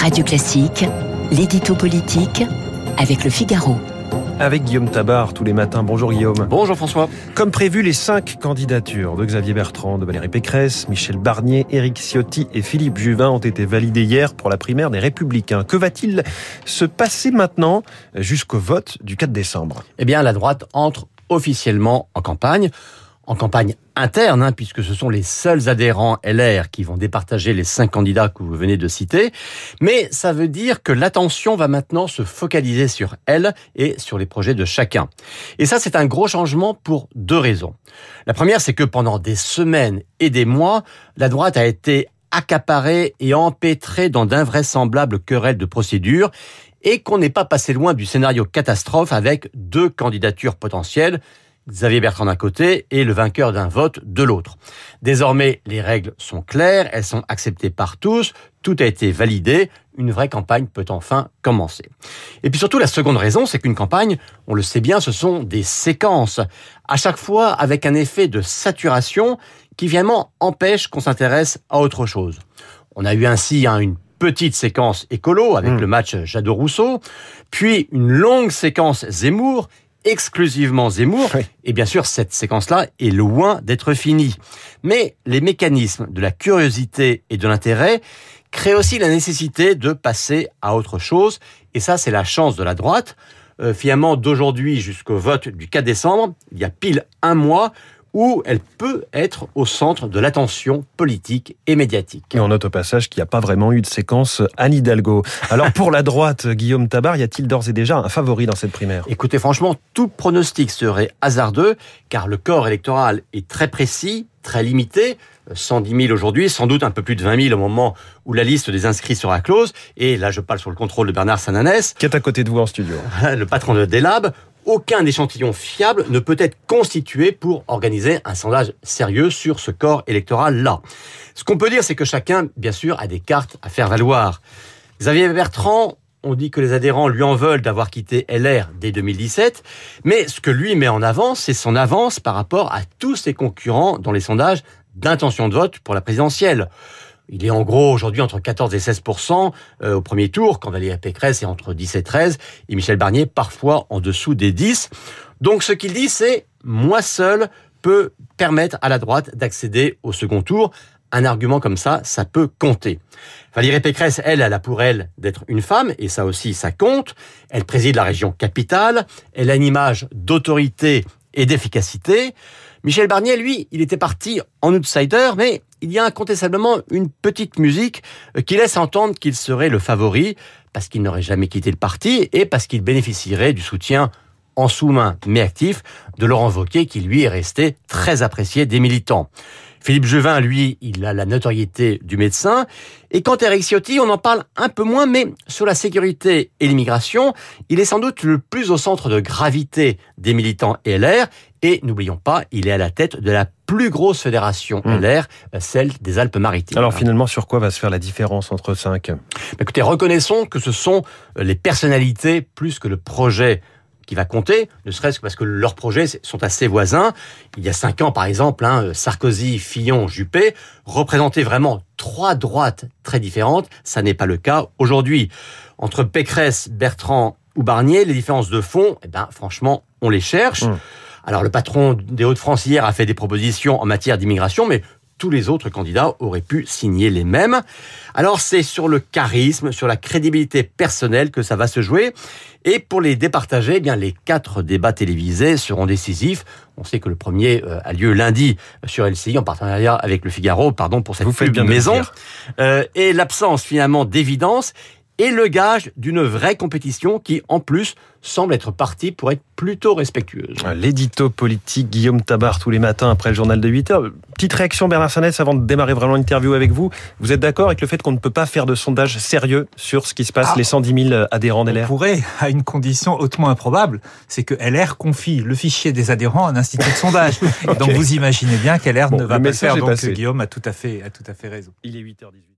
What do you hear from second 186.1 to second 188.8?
de Laurent Wauquiez, qui lui est resté très apprécié des